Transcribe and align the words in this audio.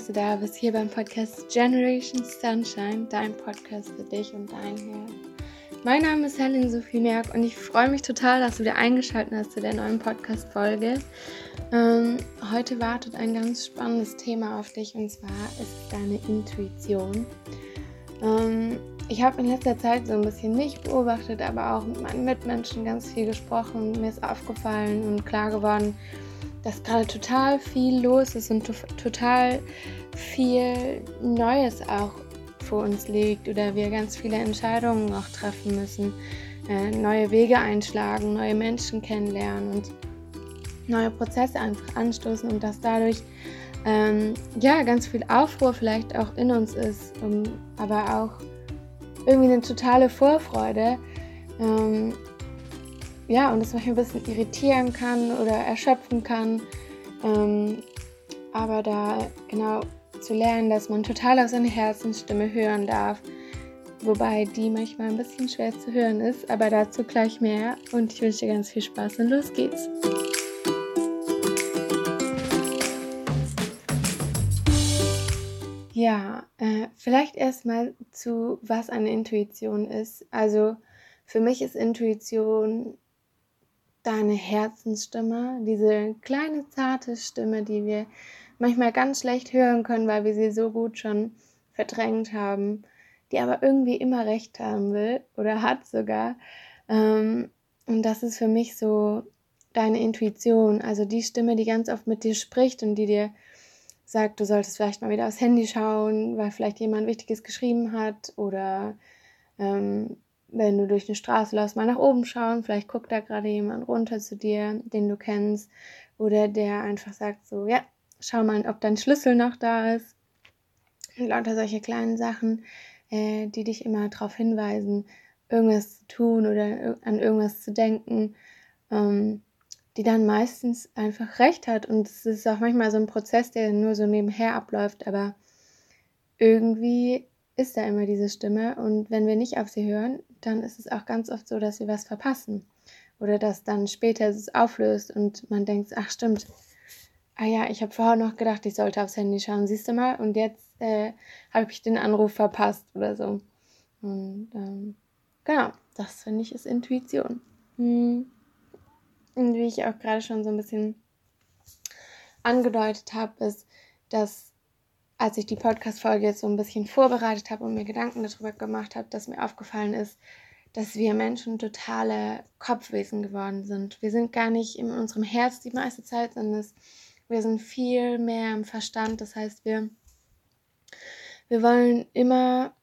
dass 0.00 0.06
du 0.06 0.12
da 0.14 0.36
bist, 0.36 0.54
hier 0.54 0.72
beim 0.72 0.88
Podcast 0.88 1.50
Generation 1.50 2.24
Sunshine, 2.24 3.06
dein 3.10 3.36
Podcast 3.36 3.90
für 3.90 4.02
dich 4.04 4.32
und 4.32 4.50
dein 4.50 4.78
Herz. 4.78 5.10
Mein 5.84 6.00
Name 6.00 6.26
ist 6.26 6.38
Helen 6.38 6.70
Sophie 6.70 7.00
Merck 7.00 7.34
und 7.34 7.42
ich 7.42 7.54
freue 7.54 7.90
mich 7.90 8.00
total, 8.00 8.40
dass 8.40 8.56
du 8.56 8.60
wieder 8.60 8.76
eingeschaltet 8.76 9.34
hast 9.36 9.52
zu 9.52 9.60
der 9.60 9.74
neuen 9.74 9.98
Podcast-Folge. 9.98 10.94
Ähm, 11.70 12.16
heute 12.50 12.80
wartet 12.80 13.14
ein 13.14 13.34
ganz 13.34 13.66
spannendes 13.66 14.16
Thema 14.16 14.58
auf 14.58 14.72
dich 14.72 14.94
und 14.94 15.10
zwar 15.10 15.28
ist 15.60 15.92
deine 15.92 16.18
Intuition. 16.28 17.26
Ähm, 18.22 18.80
ich 19.10 19.22
habe 19.22 19.42
in 19.42 19.48
letzter 19.48 19.76
Zeit 19.76 20.06
so 20.06 20.14
ein 20.14 20.22
bisschen 20.22 20.56
mich 20.56 20.80
beobachtet, 20.80 21.42
aber 21.42 21.74
auch 21.74 21.84
mit 21.84 22.00
meinen 22.00 22.24
Mitmenschen 22.24 22.86
ganz 22.86 23.12
viel 23.12 23.26
gesprochen. 23.26 24.00
Mir 24.00 24.08
ist 24.08 24.22
aufgefallen 24.22 25.02
und 25.02 25.26
klar 25.26 25.50
geworden, 25.50 25.94
dass 26.62 26.82
gerade 26.82 27.06
total 27.06 27.58
viel 27.58 28.02
los 28.02 28.34
ist 28.34 28.50
und 28.50 28.70
total 29.02 29.60
viel 30.14 31.02
Neues 31.22 31.82
auch 31.88 32.12
vor 32.64 32.84
uns 32.84 33.08
liegt 33.08 33.48
oder 33.48 33.74
wir 33.74 33.90
ganz 33.90 34.16
viele 34.16 34.36
Entscheidungen 34.36 35.12
auch 35.14 35.28
treffen 35.28 35.74
müssen, 35.74 36.12
äh, 36.68 36.90
neue 36.90 37.30
Wege 37.30 37.58
einschlagen, 37.58 38.34
neue 38.34 38.54
Menschen 38.54 39.02
kennenlernen 39.02 39.72
und 39.72 39.90
neue 40.86 41.10
Prozesse 41.10 41.58
einfach 41.58 41.96
anstoßen 41.96 42.50
und 42.50 42.62
dass 42.62 42.80
dadurch 42.80 43.22
ähm, 43.86 44.34
ja 44.60 44.82
ganz 44.82 45.06
viel 45.06 45.24
Aufruhr 45.28 45.72
vielleicht 45.72 46.16
auch 46.16 46.36
in 46.36 46.50
uns 46.50 46.74
ist, 46.74 47.14
um, 47.22 47.44
aber 47.76 48.22
auch 48.22 49.26
irgendwie 49.26 49.52
eine 49.52 49.62
totale 49.62 50.08
Vorfreude. 50.08 50.98
Ähm, 51.58 52.14
ja, 53.30 53.52
und 53.52 53.60
es 53.60 53.72
manchmal 53.72 53.92
ein 53.92 54.04
bisschen 54.04 54.26
irritieren 54.26 54.92
kann 54.92 55.30
oder 55.38 55.52
erschöpfen 55.52 56.24
kann. 56.24 56.60
Ähm, 57.22 57.80
aber 58.52 58.82
da 58.82 59.30
genau 59.46 59.82
zu 60.20 60.34
lernen, 60.34 60.68
dass 60.68 60.88
man 60.88 61.04
total 61.04 61.38
auf 61.38 61.48
seine 61.48 61.68
Herzensstimme 61.68 62.52
hören 62.52 62.88
darf. 62.88 63.22
Wobei 64.00 64.46
die 64.46 64.68
manchmal 64.68 65.10
ein 65.10 65.16
bisschen 65.16 65.48
schwer 65.48 65.70
zu 65.78 65.92
hören 65.92 66.20
ist, 66.20 66.50
aber 66.50 66.70
dazu 66.70 67.04
gleich 67.04 67.40
mehr. 67.40 67.76
Und 67.92 68.12
ich 68.12 68.20
wünsche 68.20 68.46
dir 68.46 68.52
ganz 68.52 68.70
viel 68.70 68.82
Spaß 68.82 69.20
und 69.20 69.28
los 69.28 69.52
geht's. 69.52 69.88
Ja, 75.92 76.46
äh, 76.58 76.88
vielleicht 76.96 77.36
erstmal 77.36 77.94
zu, 78.10 78.58
was 78.62 78.90
eine 78.90 79.12
Intuition 79.12 79.84
ist. 79.86 80.26
Also 80.32 80.74
für 81.26 81.38
mich 81.38 81.62
ist 81.62 81.76
Intuition 81.76 82.98
deine 84.02 84.34
Herzensstimme, 84.34 85.60
diese 85.62 86.14
kleine 86.22 86.68
zarte 86.70 87.16
Stimme, 87.16 87.62
die 87.62 87.84
wir 87.84 88.06
manchmal 88.58 88.92
ganz 88.92 89.20
schlecht 89.20 89.52
hören 89.52 89.82
können, 89.82 90.06
weil 90.06 90.24
wir 90.24 90.34
sie 90.34 90.50
so 90.50 90.70
gut 90.70 90.98
schon 90.98 91.32
verdrängt 91.72 92.32
haben, 92.32 92.84
die 93.32 93.38
aber 93.38 93.62
irgendwie 93.62 93.96
immer 93.96 94.26
recht 94.26 94.58
haben 94.58 94.92
will 94.92 95.20
oder 95.36 95.62
hat 95.62 95.86
sogar. 95.86 96.36
Ähm, 96.88 97.50
und 97.86 98.02
das 98.02 98.22
ist 98.22 98.38
für 98.38 98.48
mich 98.48 98.76
so 98.76 99.22
deine 99.72 100.00
Intuition, 100.00 100.80
also 100.80 101.04
die 101.04 101.22
Stimme, 101.22 101.56
die 101.56 101.64
ganz 101.64 101.88
oft 101.88 102.06
mit 102.06 102.24
dir 102.24 102.34
spricht 102.34 102.82
und 102.82 102.96
die 102.96 103.06
dir 103.06 103.30
sagt, 104.04 104.40
du 104.40 104.44
solltest 104.44 104.76
vielleicht 104.76 105.02
mal 105.02 105.10
wieder 105.10 105.28
aufs 105.28 105.40
Handy 105.40 105.66
schauen, 105.66 106.36
weil 106.36 106.50
vielleicht 106.50 106.80
jemand 106.80 107.06
Wichtiges 107.06 107.44
geschrieben 107.44 107.92
hat 107.92 108.32
oder 108.36 108.96
ähm, 109.58 110.16
wenn 110.52 110.78
du 110.78 110.86
durch 110.86 111.08
eine 111.08 111.14
Straße 111.14 111.54
läufst, 111.56 111.76
mal 111.76 111.86
nach 111.86 111.98
oben 111.98 112.24
schauen. 112.24 112.62
Vielleicht 112.62 112.88
guckt 112.88 113.10
da 113.12 113.20
gerade 113.20 113.48
jemand 113.48 113.86
runter 113.88 114.18
zu 114.18 114.36
dir, 114.36 114.80
den 114.84 115.08
du 115.08 115.16
kennst. 115.16 115.70
Oder 116.18 116.48
der 116.48 116.82
einfach 116.82 117.12
sagt 117.12 117.46
so, 117.46 117.66
ja, 117.66 117.82
schau 118.20 118.44
mal, 118.44 118.68
ob 118.68 118.80
dein 118.80 118.96
Schlüssel 118.96 119.34
noch 119.34 119.56
da 119.56 119.94
ist. 119.94 120.16
Und 121.18 121.28
lauter 121.28 121.54
solche 121.54 121.80
kleinen 121.80 122.16
Sachen, 122.16 122.64
äh, 123.10 123.46
die 123.48 123.64
dich 123.64 123.84
immer 123.84 124.08
darauf 124.08 124.34
hinweisen, 124.34 125.06
irgendwas 125.48 125.98
zu 125.98 126.06
tun 126.06 126.46
oder 126.46 126.96
an 127.02 127.18
irgendwas 127.18 127.62
zu 127.62 127.72
denken, 127.72 128.36
ähm, 128.90 129.42
die 129.96 130.02
dann 130.02 130.26
meistens 130.26 130.88
einfach 130.94 131.38
recht 131.38 131.66
hat. 131.66 131.86
Und 131.86 132.06
es 132.06 132.26
ist 132.26 132.46
auch 132.46 132.60
manchmal 132.60 132.90
so 132.90 132.96
ein 132.96 133.06
Prozess, 133.06 133.50
der 133.50 133.72
nur 133.72 133.94
so 133.94 134.06
nebenher 134.06 134.54
abläuft, 134.54 135.06
aber 135.06 135.34
irgendwie 136.38 137.26
ist 137.56 137.76
da 137.76 137.86
immer 137.86 138.06
diese 138.06 138.28
Stimme 138.28 138.76
und 138.76 139.10
wenn 139.10 139.26
wir 139.26 139.36
nicht 139.36 139.58
auf 139.58 139.68
sie 139.68 139.84
hören, 139.84 140.20
dann 140.40 140.62
ist 140.62 140.78
es 140.78 140.90
auch 140.90 141.06
ganz 141.06 141.30
oft 141.30 141.48
so, 141.48 141.58
dass 141.58 141.80
wir 141.80 141.88
was 141.88 142.04
verpassen 142.04 142.66
oder 143.18 143.38
dass 143.38 143.64
dann 143.64 143.86
später 143.86 144.28
es 144.28 144.54
auflöst 144.54 145.14
und 145.14 145.48
man 145.50 145.64
denkt, 145.64 145.92
ach 145.96 146.10
stimmt, 146.10 146.46
ah 147.36 147.44
ja, 147.44 147.70
ich 147.70 147.82
habe 147.82 147.92
vorher 147.92 148.16
noch 148.16 148.36
gedacht, 148.36 148.66
ich 148.66 148.74
sollte 148.74 149.02
aufs 149.02 149.16
Handy 149.16 149.40
schauen, 149.40 149.66
siehst 149.66 149.88
du 149.88 149.92
mal, 149.92 150.16
und 150.16 150.36
jetzt 150.36 150.64
äh, 150.78 151.12
habe 151.52 151.70
ich 151.70 151.82
den 151.82 151.98
Anruf 151.98 152.32
verpasst 152.32 152.84
oder 152.94 153.16
so. 153.16 153.40
Und 154.02 154.50
ähm, 154.54 154.96
genau, 155.44 155.72
das 155.94 156.22
finde 156.22 156.42
ich 156.42 156.54
ist 156.54 156.66
Intuition. 156.66 157.40
Hm. 157.76 158.30
Und 159.34 159.54
wie 159.54 159.66
ich 159.66 159.84
auch 159.84 159.98
gerade 159.98 160.22
schon 160.22 160.42
so 160.42 160.50
ein 160.50 160.56
bisschen 160.56 160.94
angedeutet 162.42 163.12
habe, 163.12 163.44
ist, 163.44 163.66
dass 164.08 164.49
als 165.20 165.36
ich 165.36 165.44
die 165.44 165.56
Podcast-Folge 165.56 166.24
jetzt 166.24 166.40
so 166.40 166.48
ein 166.48 166.56
bisschen 166.56 166.86
vorbereitet 166.86 167.50
habe 167.50 167.64
und 167.64 167.74
mir 167.74 167.84
Gedanken 167.84 168.22
darüber 168.22 168.52
gemacht 168.52 168.96
habe, 168.96 169.06
dass 169.10 169.28
mir 169.28 169.44
aufgefallen 169.44 169.92
ist, 169.92 170.18
dass 170.72 170.94
wir 170.94 171.12
Menschen 171.12 171.58
totale 171.58 172.42
Kopfwesen 172.58 173.22
geworden 173.22 173.66
sind. 173.66 174.00
Wir 174.00 174.10
sind 174.12 174.32
gar 174.32 174.48
nicht 174.48 174.78
in 174.78 174.90
unserem 174.90 175.22
Herz 175.22 175.60
die 175.60 175.72
meiste 175.72 176.02
Zeit, 176.02 176.32
sondern 176.32 176.64
wir 177.28 177.42
sind 177.42 177.60
viel 177.60 178.18
mehr 178.18 178.54
im 178.54 178.64
Verstand. 178.64 179.20
Das 179.20 179.36
heißt, 179.36 179.66
wir, 179.66 179.90
wir 181.48 181.62
wollen 181.62 182.06
immer 182.14 182.74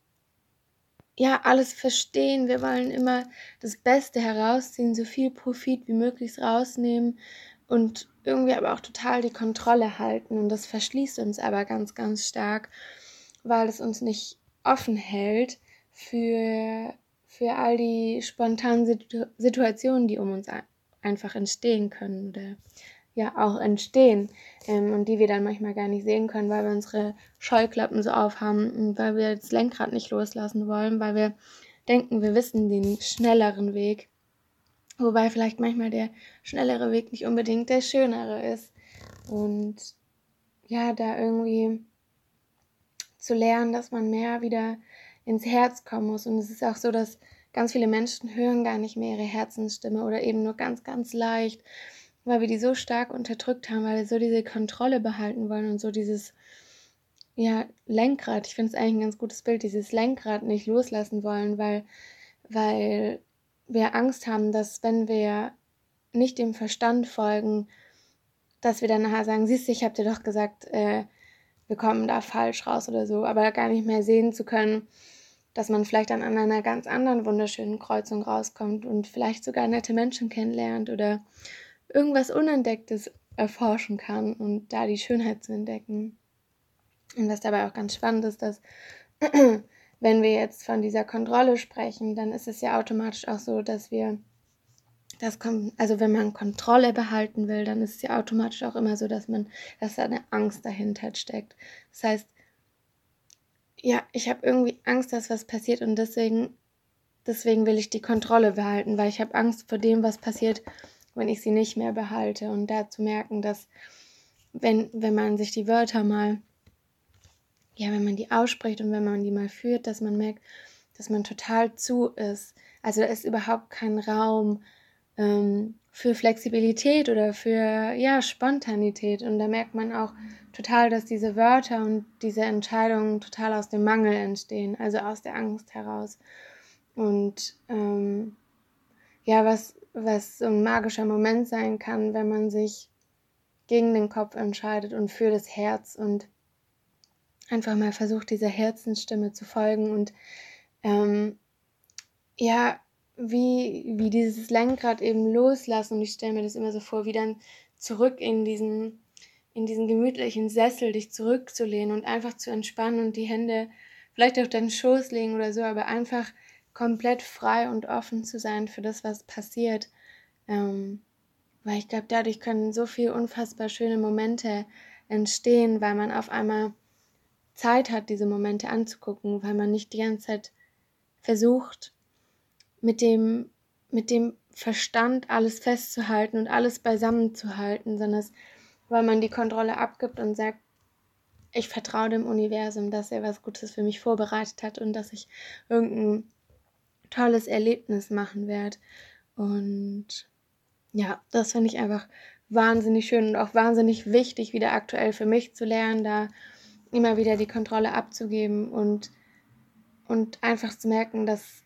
ja 1.17 1.41
alles 1.43 1.73
verstehen. 1.73 2.47
Wir 2.47 2.61
wollen 2.61 2.91
immer 2.91 3.23
das 3.61 3.77
Beste 3.77 4.21
herausziehen, 4.21 4.93
so 4.93 5.05
viel 5.05 5.31
Profit 5.31 5.87
wie 5.87 5.93
möglich 5.93 6.37
rausnehmen 6.37 7.17
und 7.65 8.09
irgendwie 8.27 8.53
aber 8.53 8.73
auch 8.73 8.79
total 8.79 9.21
die 9.21 9.33
Kontrolle 9.33 9.99
halten. 9.99 10.37
Und 10.37 10.49
das 10.49 10.65
verschließt 10.65 11.19
uns 11.19 11.39
aber 11.39 11.65
ganz, 11.65 11.95
ganz 11.95 12.27
stark, 12.27 12.69
weil 13.43 13.67
es 13.67 13.79
uns 13.79 14.01
nicht 14.01 14.37
offen 14.63 14.97
hält 14.97 15.59
für, 15.93 16.93
für 17.25 17.53
all 17.53 17.77
die 17.77 18.21
spontanen 18.21 18.85
Situ 18.85 19.25
Situationen, 19.37 20.07
die 20.07 20.19
um 20.19 20.31
uns 20.31 20.47
einfach 21.01 21.35
entstehen 21.35 21.89
können 21.89 22.29
oder 22.29 22.57
ja 23.15 23.33
auch 23.35 23.59
entstehen 23.59 24.29
ähm, 24.67 24.93
und 24.93 25.05
die 25.05 25.17
wir 25.17 25.27
dann 25.27 25.43
manchmal 25.43 25.73
gar 25.73 25.87
nicht 25.87 26.03
sehen 26.03 26.27
können, 26.27 26.49
weil 26.49 26.63
wir 26.63 26.71
unsere 26.71 27.15
Scheuklappen 27.39 28.03
so 28.03 28.11
aufhaben 28.11 28.69
und 28.71 28.99
weil 28.99 29.15
wir 29.15 29.35
das 29.35 29.51
Lenkrad 29.51 29.91
nicht 29.91 30.11
loslassen 30.11 30.67
wollen, 30.67 30.99
weil 30.99 31.15
wir 31.15 31.33
denken, 31.87 32.21
wir 32.21 32.35
wissen 32.35 32.69
den 32.69 33.01
schnelleren 33.01 33.73
Weg 33.73 34.09
Wobei 34.97 35.29
vielleicht 35.29 35.59
manchmal 35.59 35.89
der 35.89 36.09
schnellere 36.43 36.91
Weg 36.91 37.11
nicht 37.11 37.25
unbedingt 37.25 37.69
der 37.69 37.81
schönere 37.81 38.45
ist. 38.51 38.73
Und 39.29 39.75
ja, 40.67 40.93
da 40.93 41.19
irgendwie 41.19 41.81
zu 43.17 43.33
lernen, 43.33 43.73
dass 43.73 43.91
man 43.91 44.09
mehr 44.09 44.41
wieder 44.41 44.77
ins 45.25 45.45
Herz 45.45 45.83
kommen 45.83 46.07
muss. 46.07 46.25
Und 46.25 46.39
es 46.39 46.49
ist 46.49 46.63
auch 46.63 46.75
so, 46.75 46.91
dass 46.91 47.19
ganz 47.53 47.73
viele 47.73 47.87
Menschen 47.87 48.35
hören 48.35 48.63
gar 48.63 48.77
nicht 48.77 48.97
mehr 48.97 49.17
ihre 49.17 49.27
Herzensstimme 49.27 50.03
oder 50.03 50.23
eben 50.23 50.43
nur 50.43 50.55
ganz, 50.55 50.83
ganz 50.83 51.13
leicht, 51.13 51.63
weil 52.23 52.41
wir 52.41 52.47
die 52.47 52.59
so 52.59 52.73
stark 52.73 53.13
unterdrückt 53.13 53.69
haben, 53.69 53.83
weil 53.83 53.97
wir 53.97 54.07
so 54.07 54.19
diese 54.19 54.43
Kontrolle 54.43 54.99
behalten 54.99 55.49
wollen 55.49 55.69
und 55.69 55.79
so 55.79 55.91
dieses, 55.91 56.33
ja, 57.35 57.65
Lenkrad. 57.85 58.47
Ich 58.47 58.55
finde 58.55 58.71
es 58.71 58.75
eigentlich 58.75 58.95
ein 58.95 59.01
ganz 59.01 59.17
gutes 59.17 59.41
Bild, 59.43 59.63
dieses 59.63 59.91
Lenkrad 59.91 60.43
nicht 60.43 60.65
loslassen 60.65 61.23
wollen, 61.23 61.57
weil, 61.57 61.85
weil 62.49 63.19
wir 63.67 63.95
Angst 63.95 64.27
haben, 64.27 64.51
dass 64.51 64.83
wenn 64.83 65.07
wir 65.07 65.51
nicht 66.13 66.37
dem 66.37 66.53
Verstand 66.53 67.07
folgen, 67.07 67.67
dass 68.61 68.81
wir 68.81 68.87
dann 68.87 69.03
nachher 69.03 69.25
sagen, 69.25 69.47
siehst 69.47 69.67
du, 69.67 69.71
ich 69.71 69.83
habe 69.83 69.93
dir 69.93 70.05
doch 70.05 70.23
gesagt, 70.23 70.65
äh, 70.71 71.05
wir 71.67 71.75
kommen 71.75 72.07
da 72.07 72.21
falsch 72.21 72.65
raus 72.65 72.89
oder 72.89 73.05
so, 73.05 73.25
aber 73.25 73.51
gar 73.51 73.69
nicht 73.69 73.85
mehr 73.85 74.03
sehen 74.03 74.33
zu 74.33 74.45
können, 74.45 74.87
dass 75.53 75.69
man 75.69 75.85
vielleicht 75.85 76.09
dann 76.09 76.23
an 76.23 76.37
einer 76.37 76.61
ganz 76.61 76.87
anderen 76.87 77.25
wunderschönen 77.25 77.79
Kreuzung 77.79 78.23
rauskommt 78.23 78.85
und 78.85 79.07
vielleicht 79.07 79.43
sogar 79.43 79.67
nette 79.67 79.93
Menschen 79.93 80.29
kennenlernt 80.29 80.89
oder 80.89 81.25
irgendwas 81.93 82.31
Unentdecktes 82.31 83.11
erforschen 83.35 83.97
kann 83.97 84.33
und 84.33 84.71
da 84.73 84.87
die 84.87 84.97
Schönheit 84.97 85.43
zu 85.43 85.53
entdecken. 85.53 86.17
Und 87.15 87.29
was 87.29 87.39
dabei 87.39 87.67
auch 87.67 87.73
ganz 87.73 87.95
spannend 87.95 88.25
ist, 88.25 88.41
dass 88.41 88.61
wenn 89.99 90.21
wir 90.21 90.33
jetzt 90.33 90.63
von 90.63 90.81
dieser 90.81 91.03
Kontrolle 91.03 91.57
sprechen, 91.57 92.15
dann 92.15 92.31
ist 92.31 92.47
es 92.47 92.61
ja 92.61 92.79
automatisch 92.79 93.27
auch 93.27 93.39
so, 93.39 93.61
dass 93.61 93.91
wir 93.91 94.17
das 95.19 95.39
kommt, 95.39 95.73
also 95.77 95.99
wenn 95.99 96.11
man 96.11 96.33
Kontrolle 96.33 96.93
behalten 96.93 97.47
will, 97.47 97.65
dann 97.65 97.81
ist 97.81 97.95
es 97.95 98.01
ja 98.03 98.19
automatisch 98.19 98.63
auch 98.63 98.75
immer 98.75 98.97
so, 98.97 99.07
dass 99.07 99.27
man, 99.27 99.47
dass 99.79 99.95
da 99.95 100.03
eine 100.03 100.23
Angst 100.29 100.63
dahinter 100.65 101.13
steckt. 101.15 101.55
Das 101.91 102.03
heißt, 102.03 102.27
ja, 103.81 104.03
ich 104.11 104.29
habe 104.29 104.45
irgendwie 104.45 104.79
Angst, 104.85 105.13
dass 105.13 105.29
was 105.29 105.45
passiert 105.45 105.81
und 105.81 105.95
deswegen, 105.95 106.55
deswegen 107.25 107.65
will 107.65 107.77
ich 107.77 107.89
die 107.89 108.01
Kontrolle 108.01 108.53
behalten, 108.53 108.97
weil 108.97 109.09
ich 109.09 109.19
habe 109.19 109.35
Angst 109.35 109.69
vor 109.69 109.77
dem, 109.77 110.03
was 110.03 110.17
passiert, 110.17 110.61
wenn 111.15 111.29
ich 111.29 111.41
sie 111.41 111.51
nicht 111.51 111.77
mehr 111.77 111.93
behalte. 111.93 112.49
Und 112.51 112.67
da 112.67 112.89
zu 112.89 113.01
merken, 113.01 113.41
dass 113.41 113.67
wenn, 114.53 114.89
wenn 114.93 115.15
man 115.15 115.37
sich 115.37 115.51
die 115.51 115.67
Wörter 115.67 116.03
mal 116.03 116.41
ja, 117.77 117.91
wenn 117.91 118.03
man 118.03 118.15
die 118.15 118.31
ausspricht 118.31 118.81
und 118.81 118.91
wenn 118.91 119.05
man 119.05 119.23
die 119.23 119.31
mal 119.31 119.49
führt, 119.49 119.87
dass 119.87 120.01
man 120.01 120.17
merkt, 120.17 120.41
dass 120.97 121.09
man 121.09 121.23
total 121.23 121.75
zu 121.75 122.07
ist. 122.09 122.55
Also 122.81 123.01
da 123.01 123.07
ist 123.07 123.23
überhaupt 123.23 123.69
kein 123.69 123.99
Raum 123.99 124.63
ähm, 125.15 125.75
für 125.91 126.15
Flexibilität 126.15 127.07
oder 127.07 127.33
für 127.33 127.93
ja, 127.93 128.21
Spontanität. 128.21 129.21
Und 129.21 129.37
da 129.37 129.47
merkt 129.47 129.75
man 129.75 129.93
auch 129.93 130.13
total, 130.53 130.89
dass 130.89 131.05
diese 131.05 131.35
Wörter 131.35 131.83
und 131.83 132.05
diese 132.23 132.41
Entscheidungen 132.41 133.21
total 133.21 133.53
aus 133.53 133.69
dem 133.69 133.83
Mangel 133.83 134.13
entstehen, 134.13 134.75
also 134.79 134.97
aus 134.97 135.21
der 135.21 135.35
Angst 135.35 135.75
heraus. 135.75 136.17
Und 136.95 137.55
ähm, 137.69 138.35
ja, 139.23 139.45
was, 139.45 139.75
was 139.93 140.39
so 140.39 140.45
ein 140.45 140.63
magischer 140.63 141.05
Moment 141.05 141.47
sein 141.47 141.77
kann, 141.77 142.15
wenn 142.15 142.27
man 142.27 142.49
sich 142.49 142.89
gegen 143.67 143.93
den 143.93 144.09
Kopf 144.09 144.35
entscheidet 144.35 144.93
und 144.93 145.11
für 145.11 145.29
das 145.29 145.55
Herz 145.55 145.95
und 145.95 146.27
einfach 147.49 147.75
mal 147.75 147.91
versucht, 147.91 148.29
dieser 148.29 148.49
Herzensstimme 148.49 149.33
zu 149.33 149.45
folgen 149.45 149.91
und 149.91 150.13
ähm, 150.83 151.37
ja, 152.37 152.79
wie, 153.15 153.93
wie 153.97 154.09
dieses 154.09 154.49
Lenkrad 154.49 155.01
eben 155.01 155.33
loslassen. 155.33 155.95
Und 155.95 156.01
ich 156.01 156.13
stelle 156.13 156.33
mir 156.33 156.43
das 156.43 156.55
immer 156.55 156.71
so 156.71 156.79
vor, 156.79 157.05
wie 157.05 157.13
dann 157.13 157.37
zurück 157.77 158.19
in 158.19 158.45
diesen, 158.45 158.99
in 159.53 159.65
diesen 159.65 159.87
gemütlichen 159.87 160.49
Sessel 160.49 160.91
dich 160.91 161.11
zurückzulehnen 161.11 161.95
und 161.95 162.05
einfach 162.05 162.35
zu 162.37 162.51
entspannen 162.51 163.05
und 163.05 163.15
die 163.15 163.25
Hände 163.25 163.69
vielleicht 164.13 164.39
auf 164.39 164.49
deinen 164.49 164.71
Schoß 164.71 165.11
legen 165.11 165.35
oder 165.35 165.53
so, 165.53 165.63
aber 165.63 165.85
einfach 165.85 166.31
komplett 166.73 167.23
frei 167.23 167.69
und 167.69 167.87
offen 167.87 168.23
zu 168.23 168.39
sein 168.39 168.67
für 168.67 168.81
das, 168.81 169.03
was 169.03 169.23
passiert. 169.23 169.89
Ähm, 170.47 171.01
weil 171.63 171.79
ich 171.79 171.87
glaube, 171.87 172.05
dadurch 172.07 172.39
können 172.39 172.71
so 172.71 172.85
viele 172.85 173.13
unfassbar 173.13 173.67
schöne 173.67 173.97
Momente 173.97 174.65
entstehen, 175.09 175.81
weil 175.81 175.95
man 175.95 176.11
auf 176.11 176.29
einmal 176.29 176.73
Zeit 177.57 177.89
hat, 177.89 178.09
diese 178.09 178.27
Momente 178.27 178.69
anzugucken, 178.69 179.43
weil 179.43 179.55
man 179.55 179.71
nicht 179.71 179.91
die 179.91 179.97
ganze 179.97 180.27
Zeit 180.27 180.51
versucht, 181.21 181.91
mit 182.81 183.01
dem, 183.01 183.49
mit 183.89 184.11
dem 184.11 184.37
Verstand 184.51 185.29
alles 185.29 185.59
festzuhalten 185.59 186.37
und 186.37 186.47
alles 186.47 186.79
beisammen 186.79 187.33
zu 187.35 187.57
halten, 187.57 187.97
sondern 187.97 188.19
es, 188.19 188.31
weil 188.89 189.03
man 189.03 189.21
die 189.21 189.29
Kontrolle 189.29 189.77
abgibt 189.77 190.19
und 190.19 190.35
sagt, 190.35 190.59
ich 191.51 191.67
vertraue 191.67 192.09
dem 192.09 192.27
Universum, 192.27 192.91
dass 192.91 193.11
er 193.11 193.23
was 193.23 193.41
Gutes 193.41 193.71
für 193.71 193.81
mich 193.81 193.99
vorbereitet 193.99 194.61
hat 194.61 194.77
und 194.77 194.93
dass 194.93 195.11
ich 195.11 195.27
irgendein 195.67 196.31
tolles 197.09 197.47
Erlebnis 197.47 198.11
machen 198.11 198.47
werde. 198.47 198.77
Und 199.35 200.29
ja, 200.93 201.21
das 201.31 201.53
finde 201.53 201.67
ich 201.67 201.79
einfach 201.79 202.07
wahnsinnig 202.49 203.07
schön 203.07 203.29
und 203.29 203.35
auch 203.35 203.55
wahnsinnig 203.55 204.05
wichtig, 204.11 204.53
wieder 204.53 204.73
aktuell 204.73 205.11
für 205.11 205.25
mich 205.25 205.55
zu 205.55 205.65
lernen, 205.65 206.03
da 206.03 206.29
immer 206.91 207.17
wieder 207.17 207.37
die 207.37 207.47
Kontrolle 207.47 207.93
abzugeben 207.93 208.69
und, 208.69 209.11
und 210.07 210.43
einfach 210.43 210.77
zu 210.77 210.87
merken, 210.87 211.25
dass, 211.25 211.63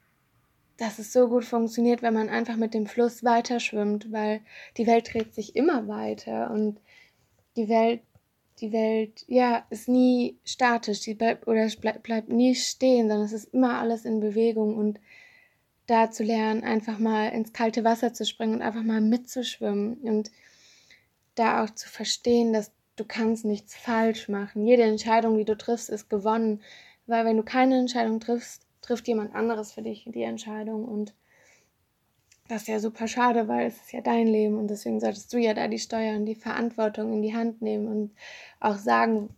dass 0.78 1.00
es 1.00 1.14
so 1.14 1.28
gut 1.28 1.46
funktioniert, 1.46 2.02
wenn 2.02 2.14
man 2.14 2.30
einfach 2.30 2.56
mit 2.56 2.74
dem 2.74 2.88
Fluss 2.88 3.24
weiter 3.24 3.60
schwimmt, 3.60 4.12
weil 4.12 4.42
die 4.78 4.88
Welt 4.88 5.14
dreht 5.14 5.34
sich 5.34 5.56
immer 5.56 5.88
weiter 5.88 6.52
und 6.52 6.80
die 7.56 7.70
Welt, 7.70 8.02
die 8.60 8.72
Welt, 8.72 9.26
ja, 9.28 9.66
ist 9.70 9.88
nie 9.88 10.38
statisch, 10.46 11.02
die 11.02 11.16
bleibt 11.16 11.48
oder 11.48 11.68
bleibt, 11.80 12.04
bleibt 12.04 12.30
nie 12.30 12.56
stehen, 12.56 13.10
sondern 13.10 13.26
es 13.26 13.34
ist 13.34 13.54
immer 13.54 13.80
alles 13.80 14.06
in 14.06 14.20
Bewegung 14.20 14.76
und 14.78 15.00
da 15.88 16.12
zu 16.12 16.24
lernen, 16.24 16.64
einfach 16.64 17.00
mal 17.00 17.30
ins 17.30 17.54
kalte 17.54 17.84
Wasser 17.84 18.14
zu 18.14 18.26
springen 18.26 18.56
und 18.56 18.62
einfach 18.62 18.84
mal 18.84 19.02
mitzuschwimmen 19.02 19.96
und 19.96 20.32
da 21.36 21.64
auch 21.64 21.70
zu 21.72 21.90
verstehen, 21.90 22.54
dass 22.54 22.72
du 22.96 23.06
kannst 23.06 23.46
nichts 23.46 23.76
falsch 23.76 24.30
machen. 24.30 24.66
Jede 24.66 24.84
Entscheidung, 24.84 25.38
die 25.38 25.46
du 25.46 25.58
triffst, 25.58 25.90
ist 25.90 26.10
gewonnen, 26.10 26.62
weil 27.08 27.26
wenn 27.26 27.38
du 27.38 27.44
keine 27.44 27.78
Entscheidung 27.78 28.20
triffst, 28.20 28.68
trifft 28.82 29.08
jemand 29.08 29.36
anderes 29.36 29.72
für 29.72 29.82
dich 29.82 30.06
die 30.08 30.24
Entscheidung. 30.24 30.86
Und 30.86 31.14
das 32.48 32.64
ist 32.64 32.68
ja 32.68 32.80
super 32.80 33.08
schade, 33.08 33.48
weil 33.48 33.68
es 33.68 33.78
ist 33.78 33.94
ja 33.94 34.02
dein 34.02 34.28
Leben. 34.28 34.58
Und 34.58 34.68
deswegen 34.68 35.00
solltest 35.00 35.32
du 35.34 35.38
ja 35.38 35.54
da 35.54 35.68
die 35.68 35.80
Steuer 35.80 36.16
und 36.16 36.26
die 36.26 36.36
Verantwortung 36.36 37.14
in 37.14 37.22
die 37.22 37.36
Hand 37.36 37.62
nehmen 37.62 37.88
und 37.88 38.12
auch 38.60 38.78
sagen 38.78 39.30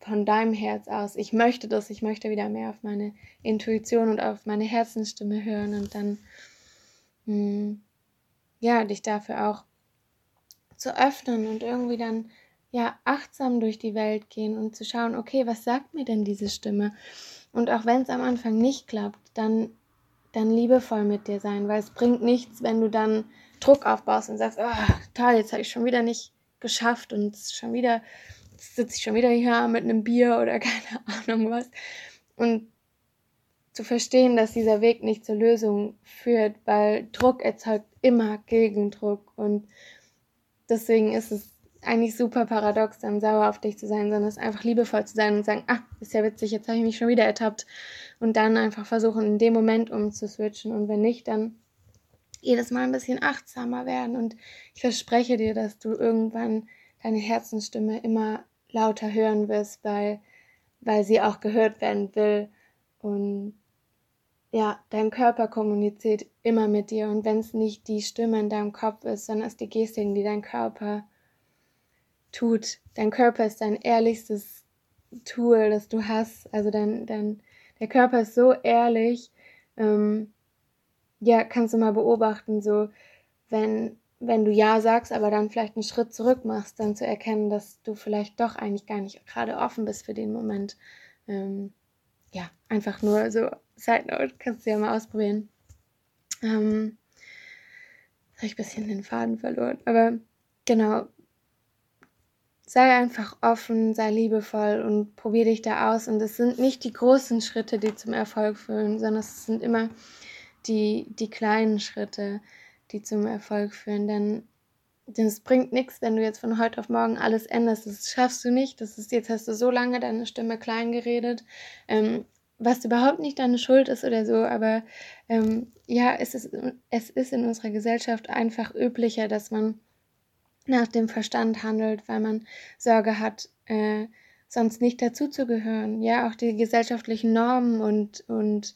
von 0.00 0.24
deinem 0.24 0.52
Herz 0.52 0.86
aus, 0.88 1.16
ich 1.16 1.32
möchte 1.32 1.68
das, 1.68 1.90
ich 1.90 2.02
möchte 2.02 2.30
wieder 2.30 2.48
mehr 2.48 2.70
auf 2.70 2.82
meine 2.82 3.14
Intuition 3.42 4.10
und 4.10 4.20
auf 4.20 4.46
meine 4.46 4.64
Herzensstimme 4.64 5.44
hören. 5.44 5.74
Und 5.74 5.94
dann 5.94 6.18
mh, 7.26 7.34
hm, 7.34 7.82
ja, 8.60 8.84
dich 8.84 9.02
dafür 9.02 9.48
auch 9.48 9.64
zu 10.76 10.96
öffnen 10.96 11.46
und 11.46 11.62
irgendwie 11.62 11.96
dann 11.96 12.30
ja 12.70 12.98
achtsam 13.04 13.60
durch 13.60 13.78
die 13.78 13.94
Welt 13.94 14.30
gehen 14.30 14.56
und 14.58 14.76
zu 14.76 14.84
schauen, 14.84 15.14
okay, 15.14 15.46
was 15.46 15.64
sagt 15.64 15.94
mir 15.94 16.04
denn 16.04 16.24
diese 16.24 16.48
Stimme? 16.48 16.94
Und 17.52 17.70
auch 17.70 17.86
wenn 17.86 18.02
es 18.02 18.10
am 18.10 18.20
Anfang 18.20 18.58
nicht 18.58 18.88
klappt, 18.88 19.18
dann, 19.34 19.70
dann 20.32 20.50
liebevoll 20.50 21.04
mit 21.04 21.28
dir 21.28 21.40
sein, 21.40 21.68
weil 21.68 21.80
es 21.80 21.90
bringt 21.90 22.22
nichts, 22.22 22.62
wenn 22.62 22.80
du 22.80 22.88
dann 22.88 23.24
Druck 23.60 23.86
aufbaust 23.86 24.28
und 24.28 24.38
sagst, 24.38 24.58
oh, 24.60 24.92
toll, 25.14 25.32
jetzt 25.32 25.52
habe 25.52 25.62
ich 25.62 25.70
schon 25.70 25.84
wieder 25.84 26.02
nicht 26.02 26.32
geschafft 26.60 27.12
und 27.12 27.36
schon 27.36 27.72
wieder 27.72 28.02
sitze 28.56 28.96
ich 28.96 29.02
schon 29.02 29.14
wieder 29.14 29.30
hier 29.30 29.68
mit 29.68 29.84
einem 29.84 30.04
Bier 30.04 30.38
oder 30.40 30.58
keine 30.60 31.06
Ahnung 31.06 31.50
was. 31.50 31.70
Und 32.36 32.68
zu 33.72 33.84
verstehen, 33.84 34.36
dass 34.36 34.52
dieser 34.52 34.80
Weg 34.80 35.04
nicht 35.04 35.24
zur 35.24 35.36
Lösung 35.36 35.94
führt, 36.02 36.56
weil 36.64 37.08
Druck 37.12 37.42
erzeugt 37.42 37.86
immer 38.02 38.38
Gegendruck 38.38 39.32
und 39.36 39.68
deswegen 40.68 41.12
ist 41.12 41.30
es 41.30 41.57
eigentlich 41.82 42.16
super 42.16 42.46
paradox, 42.46 42.98
dann 42.98 43.20
sauer 43.20 43.48
auf 43.48 43.60
dich 43.60 43.78
zu 43.78 43.86
sein, 43.86 44.10
sondern 44.10 44.24
es 44.24 44.38
einfach 44.38 44.64
liebevoll 44.64 45.04
zu 45.06 45.14
sein 45.14 45.36
und 45.36 45.44
sagen, 45.44 45.64
ah, 45.68 45.78
ist 46.00 46.12
ja 46.12 46.22
witzig, 46.22 46.50
jetzt 46.50 46.68
habe 46.68 46.78
ich 46.78 46.84
mich 46.84 46.98
schon 46.98 47.08
wieder 47.08 47.24
ertappt. 47.24 47.66
Und 48.20 48.36
dann 48.36 48.56
einfach 48.56 48.86
versuchen, 48.86 49.24
in 49.24 49.38
dem 49.38 49.52
Moment 49.52 49.90
umzuswitchen. 49.90 50.72
Und 50.72 50.88
wenn 50.88 51.00
nicht, 51.00 51.28
dann 51.28 51.56
jedes 52.40 52.70
Mal 52.70 52.82
ein 52.82 52.92
bisschen 52.92 53.22
achtsamer 53.22 53.86
werden. 53.86 54.16
Und 54.16 54.36
ich 54.74 54.80
verspreche 54.80 55.36
dir, 55.36 55.54
dass 55.54 55.78
du 55.78 55.90
irgendwann 55.92 56.68
deine 57.02 57.18
Herzensstimme 57.18 58.00
immer 58.00 58.44
lauter 58.70 59.12
hören 59.12 59.48
wirst, 59.48 59.84
weil, 59.84 60.20
weil 60.80 61.04
sie 61.04 61.20
auch 61.20 61.40
gehört 61.40 61.80
werden 61.80 62.14
will. 62.14 62.48
Und 62.98 63.54
ja, 64.50 64.80
dein 64.90 65.10
Körper 65.10 65.46
kommuniziert 65.46 66.26
immer 66.42 66.66
mit 66.66 66.90
dir. 66.90 67.08
Und 67.08 67.24
wenn 67.24 67.38
es 67.38 67.54
nicht 67.54 67.86
die 67.86 68.02
Stimme 68.02 68.40
in 68.40 68.48
deinem 68.48 68.72
Kopf 68.72 69.04
ist, 69.04 69.26
sondern 69.26 69.46
es 69.46 69.56
die 69.56 69.68
Gestik, 69.68 70.14
die 70.14 70.24
dein 70.24 70.42
Körper 70.42 71.04
tut. 72.32 72.78
Dein 72.94 73.10
Körper 73.10 73.46
ist 73.46 73.60
dein 73.60 73.76
ehrlichstes 73.76 74.64
Tool, 75.24 75.70
das 75.70 75.88
du 75.88 76.06
hast. 76.06 76.52
Also 76.52 76.70
dein, 76.70 77.06
dein, 77.06 77.40
der 77.80 77.88
Körper 77.88 78.20
ist 78.20 78.34
so 78.34 78.52
ehrlich. 78.52 79.30
Ähm, 79.76 80.32
ja, 81.20 81.44
kannst 81.44 81.74
du 81.74 81.78
mal 81.78 81.92
beobachten, 81.92 82.62
so 82.62 82.88
wenn, 83.48 83.96
wenn 84.20 84.44
du 84.44 84.50
Ja 84.50 84.80
sagst, 84.80 85.12
aber 85.12 85.30
dann 85.30 85.50
vielleicht 85.50 85.76
einen 85.76 85.82
Schritt 85.82 86.12
zurück 86.12 86.44
machst, 86.44 86.78
dann 86.80 86.96
zu 86.96 87.06
erkennen, 87.06 87.50
dass 87.50 87.82
du 87.82 87.94
vielleicht 87.94 88.38
doch 88.40 88.56
eigentlich 88.56 88.86
gar 88.86 89.00
nicht 89.00 89.24
gerade 89.26 89.56
offen 89.56 89.84
bist 89.84 90.04
für 90.04 90.14
den 90.14 90.32
Moment. 90.32 90.76
Ähm, 91.26 91.72
ja, 92.32 92.50
einfach 92.68 93.02
nur 93.02 93.30
so 93.30 93.48
Side 93.76 94.06
Note, 94.08 94.34
kannst 94.38 94.66
du 94.66 94.70
ja 94.70 94.78
mal 94.78 94.96
ausprobieren. 94.96 95.48
Ähm, 96.42 96.98
habe 98.36 98.46
ich 98.46 98.52
ein 98.52 98.56
bisschen 98.56 98.88
den 98.88 99.02
Faden 99.02 99.38
verloren, 99.38 99.78
aber 99.84 100.18
genau, 100.64 101.08
sei 102.68 102.94
einfach 102.94 103.36
offen, 103.40 103.94
sei 103.94 104.10
liebevoll 104.10 104.82
und 104.86 105.16
probier 105.16 105.44
dich 105.44 105.62
da 105.62 105.94
aus. 105.94 106.06
Und 106.06 106.20
es 106.20 106.36
sind 106.36 106.58
nicht 106.58 106.84
die 106.84 106.92
großen 106.92 107.40
Schritte, 107.40 107.78
die 107.78 107.94
zum 107.94 108.12
Erfolg 108.12 108.58
führen, 108.58 108.98
sondern 108.98 109.20
es 109.20 109.46
sind 109.46 109.62
immer 109.62 109.88
die, 110.66 111.06
die 111.08 111.30
kleinen 111.30 111.80
Schritte, 111.80 112.40
die 112.90 113.02
zum 113.02 113.26
Erfolg 113.26 113.74
führen. 113.74 114.06
Denn, 114.06 114.48
denn 115.06 115.26
es 115.26 115.40
bringt 115.40 115.72
nichts, 115.72 116.02
wenn 116.02 116.16
du 116.16 116.22
jetzt 116.22 116.40
von 116.40 116.58
heute 116.58 116.78
auf 116.78 116.90
morgen 116.90 117.16
alles 117.16 117.46
änderst. 117.46 117.86
Das 117.86 118.10
schaffst 118.10 118.44
du 118.44 118.50
nicht. 118.50 118.82
Das 118.82 118.98
ist, 118.98 119.12
jetzt 119.12 119.30
hast 119.30 119.48
du 119.48 119.54
so 119.54 119.70
lange 119.70 119.98
deine 119.98 120.26
Stimme 120.26 120.58
klein 120.58 120.92
geredet. 120.92 121.44
Ähm, 121.88 122.26
was 122.58 122.84
überhaupt 122.84 123.20
nicht 123.20 123.38
deine 123.38 123.56
Schuld 123.56 123.88
ist 123.88 124.04
oder 124.04 124.26
so, 124.26 124.34
aber 124.34 124.82
ähm, 125.28 125.72
ja, 125.86 126.16
es 126.16 126.34
ist, 126.34 126.50
es 126.90 127.08
ist 127.08 127.32
in 127.32 127.46
unserer 127.46 127.70
Gesellschaft 127.70 128.28
einfach 128.28 128.74
üblicher, 128.74 129.28
dass 129.28 129.50
man 129.50 129.80
nach 130.68 130.88
dem 130.88 131.08
Verstand 131.08 131.62
handelt, 131.62 132.08
weil 132.08 132.20
man 132.20 132.46
Sorge 132.78 133.18
hat, 133.18 133.48
äh, 133.66 134.06
sonst 134.48 134.80
nicht 134.80 135.02
dazuzugehören. 135.02 136.02
Ja, 136.02 136.28
auch 136.28 136.34
die 136.34 136.56
gesellschaftlichen 136.56 137.32
Normen 137.32 137.80
und, 137.80 138.24
und 138.28 138.74